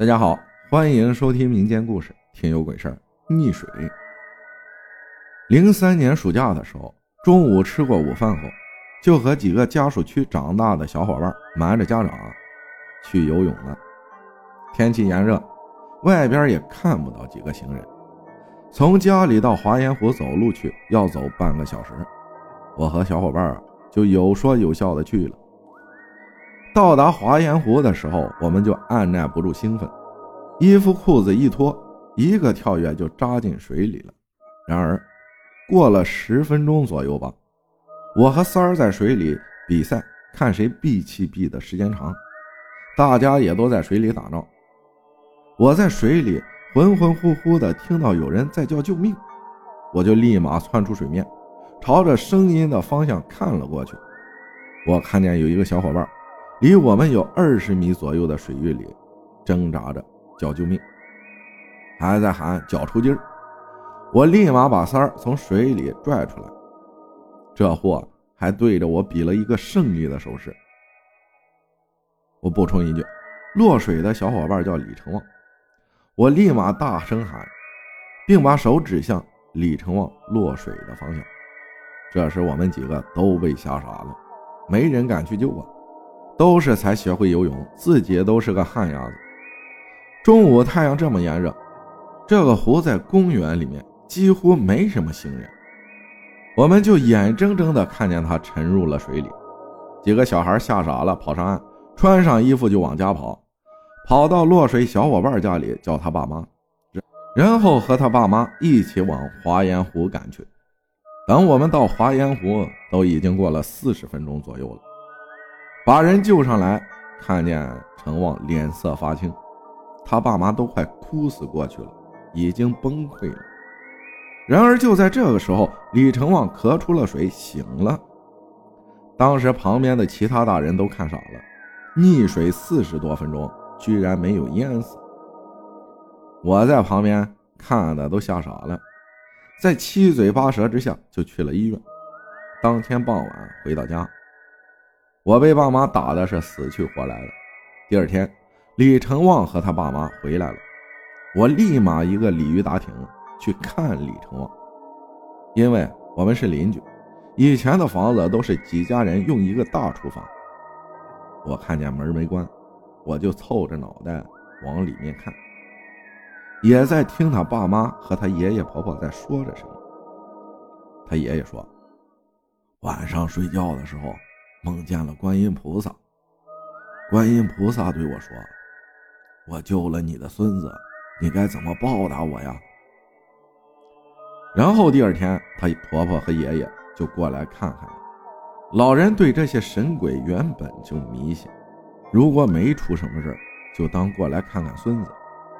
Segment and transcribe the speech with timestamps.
[0.00, 0.38] 大家好，
[0.70, 2.96] 欢迎收听民间故事《听有鬼事儿》。
[3.34, 3.68] 溺水。
[5.50, 8.48] 零三年暑假的时候，中午吃过午饭后，
[9.02, 12.10] 就和几个家属区长大的小伙伴瞒着家长
[13.04, 13.76] 去游泳了。
[14.72, 15.38] 天气炎热，
[16.04, 17.86] 外边也看不到几个行人。
[18.72, 21.92] 从家里到华严湖走路去要走半个小时，
[22.74, 25.36] 我和小伙伴啊就有说有笑的去了。
[26.72, 29.88] 到达华严湖的时候，我们就按耐不住兴奋，
[30.60, 31.76] 衣服裤子一脱，
[32.16, 34.12] 一个跳跃就扎进水里了。
[34.68, 35.00] 然而，
[35.68, 37.32] 过了十分钟左右吧，
[38.14, 40.00] 我和三儿在水里比赛，
[40.32, 42.14] 看谁闭气闭的时间长。
[42.96, 44.46] 大家也都在水里打闹。
[45.58, 46.40] 我在水里
[46.72, 49.14] 浑浑乎乎的听到有人在叫救命，
[49.92, 51.26] 我就立马窜出水面，
[51.80, 53.96] 朝着声音的方向看了过去。
[54.86, 56.08] 我看见有一个小伙伴。
[56.60, 58.86] 离我们有二十米左右的水域里，
[59.46, 60.04] 挣扎着
[60.38, 60.78] 叫救命，
[61.98, 63.18] 还在喊脚抽筋儿。
[64.12, 66.48] 我立马把三儿从水里拽出来，
[67.54, 70.54] 这货还对着我比了一个胜利的手势。
[72.40, 73.02] 我补充一句，
[73.54, 75.22] 落水的小伙伴叫李成旺。
[76.14, 77.42] 我立马大声喊，
[78.26, 81.24] 并把手指向李成旺落水的方向。
[82.12, 84.14] 这时我们几个都被吓傻了，
[84.68, 85.66] 没人敢去救啊。
[86.40, 89.12] 都是才学会游泳，自己都是个旱鸭子。
[90.24, 91.54] 中午太阳这么炎热，
[92.26, 95.46] 这个湖在公园里面几乎没什么行人，
[96.56, 99.28] 我们就眼睁睁地看见他沉入了水里。
[100.02, 101.60] 几个小孩吓傻了，跑上岸，
[101.94, 103.38] 穿上衣服就往家跑，
[104.08, 106.42] 跑到落水小伙伴家里叫他爸妈，
[107.36, 110.42] 然后和他爸妈一起往华严湖赶去。
[111.28, 114.80] 等我们到华严湖，都已经过了四十分钟左右了。
[115.84, 116.80] 把人救上来，
[117.20, 119.32] 看见陈旺脸色发青，
[120.04, 121.88] 他爸妈都快哭死过去了，
[122.34, 123.38] 已经崩溃了。
[124.46, 127.98] 然而就在这个时候，李成旺咳出了水，醒了。
[129.16, 131.40] 当时旁边的其他大人都看傻了，
[131.96, 134.98] 溺水四十多分钟，居然没有淹死。
[136.42, 137.26] 我在旁边
[137.58, 138.78] 看的都吓傻了，
[139.62, 141.80] 在七嘴八舌之下就去了医院。
[142.62, 144.08] 当天傍晚回到家。
[145.22, 147.26] 我被爸妈打的是死去活来的。
[147.90, 148.30] 第二天，
[148.76, 150.56] 李成旺和他爸妈回来了，
[151.36, 152.88] 我立马一个鲤鱼打挺
[153.38, 154.50] 去看李成旺，
[155.54, 155.86] 因为
[156.16, 156.82] 我们是邻居，
[157.36, 160.24] 以前的房子都是几家人用一个大厨房。
[161.44, 162.48] 我看见门没关，
[163.04, 164.24] 我就凑着脑袋
[164.64, 165.30] 往里面看，
[166.62, 169.70] 也在听他爸妈和他爷爷婆婆在说着什么。
[171.06, 171.66] 他爷爷说，
[172.80, 174.14] 晚上睡觉的时候。
[174.62, 175.90] 梦见了观音菩萨，
[177.10, 178.36] 观音菩萨对我说
[179.48, 180.70] ：“我救了你的孙子，
[181.18, 182.54] 你该怎么报答我呀？”
[184.54, 187.94] 然后第二天，他婆婆和爷爷就过来看看了。
[188.74, 191.50] 老人对这些神鬼原本就迷信，
[192.12, 193.34] 如果没出什么事
[193.74, 195.10] 就当过来看看孙子，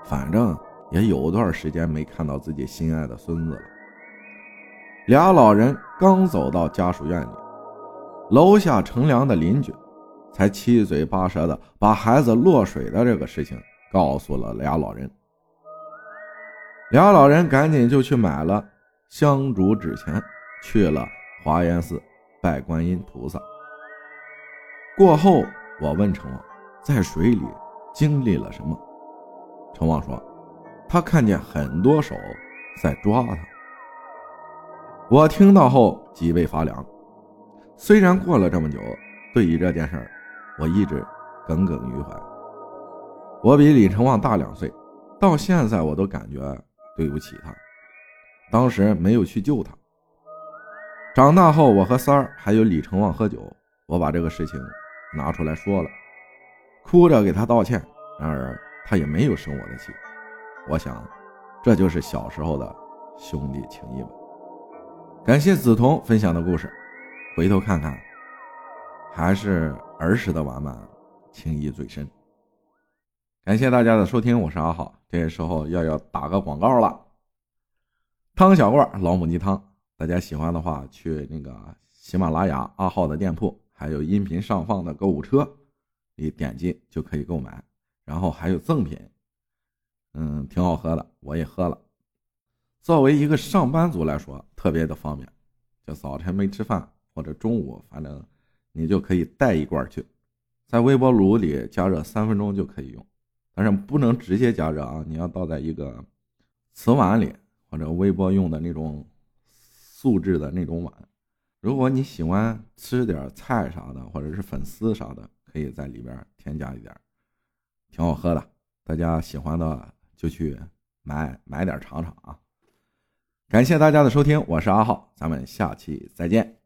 [0.04, 0.54] 反正
[0.90, 3.62] 也有段时间没看到自己心爱的孙子了。
[5.06, 7.28] 俩老人刚走到家属院里。
[8.30, 9.74] 楼下乘凉的邻居，
[10.32, 13.60] 才七嘴八舌的把孩子落水的这个事情
[13.92, 15.10] 告诉了俩老人。
[16.92, 18.64] 俩老人赶紧就去买了
[19.08, 20.22] 香烛纸钱，
[20.62, 21.04] 去了
[21.42, 22.00] 华严寺
[22.40, 23.40] 拜观音菩萨。
[24.96, 25.42] 过后，
[25.80, 26.40] 我问成王，
[26.84, 27.42] 在水里
[27.92, 28.78] 经历了什么？
[29.74, 30.22] 成王说，
[30.88, 32.14] 他看见很多手
[32.80, 33.36] 在抓他。
[35.10, 36.86] 我听到后脊背发凉。
[37.82, 38.78] 虽然过了这么久，
[39.32, 40.10] 对于这件事儿，
[40.58, 41.02] 我一直
[41.46, 42.14] 耿耿于怀。
[43.42, 44.70] 我比李成旺大两岁，
[45.18, 46.40] 到现在我都感觉
[46.94, 47.50] 对不起他，
[48.52, 49.72] 当时没有去救他。
[51.14, 53.50] 长大后，我和三儿还有李成旺喝酒，
[53.86, 54.60] 我把这个事情
[55.16, 55.88] 拿出来说了，
[56.84, 57.82] 哭着给他道歉。
[58.20, 59.90] 然而他也没有生我的气。
[60.68, 61.02] 我想，
[61.64, 62.76] 这就是小时候的
[63.16, 64.10] 兄弟情谊吧。
[65.24, 66.70] 感谢梓潼分享的故事。
[67.36, 67.96] 回头看看，
[69.12, 70.76] 还是儿时的玩伴
[71.30, 72.08] 情谊最深。
[73.44, 75.00] 感谢大家的收听，我是阿浩。
[75.08, 77.06] 这时候要要打个广告了，
[78.34, 79.62] 汤小罐老母鸡汤，
[79.96, 81.56] 大家喜欢的话去那个
[81.92, 85.48] 喜马拉雅阿浩的店铺，还有音频上放的购物车，
[86.16, 87.62] 你点击就可以购买，
[88.04, 88.98] 然后还有赠品，
[90.14, 91.80] 嗯，挺好喝的，我也喝了。
[92.82, 95.32] 作为一个上班族来说，特别的方便，
[95.86, 96.92] 就早晨没吃饭。
[97.20, 98.24] 或者中午，反正
[98.72, 100.02] 你就可以带一罐去，
[100.66, 103.06] 在微波炉里加热三分钟就可以用。
[103.52, 106.02] 但是不能直接加热啊，你要倒在一个
[106.72, 107.30] 瓷碗里
[107.68, 109.06] 或者微波用的那种
[109.52, 110.94] 素质的那种碗。
[111.60, 116.96] 如果你喜欢吃点菜啥的，或者是粉丝啥的，可以在里边添加一点，
[117.90, 118.50] 挺好喝的。
[118.82, 120.58] 大家喜欢的就去
[121.02, 122.38] 买买点尝尝啊！
[123.46, 126.59] 感谢大家的收听，我是阿浩，咱们下期再见。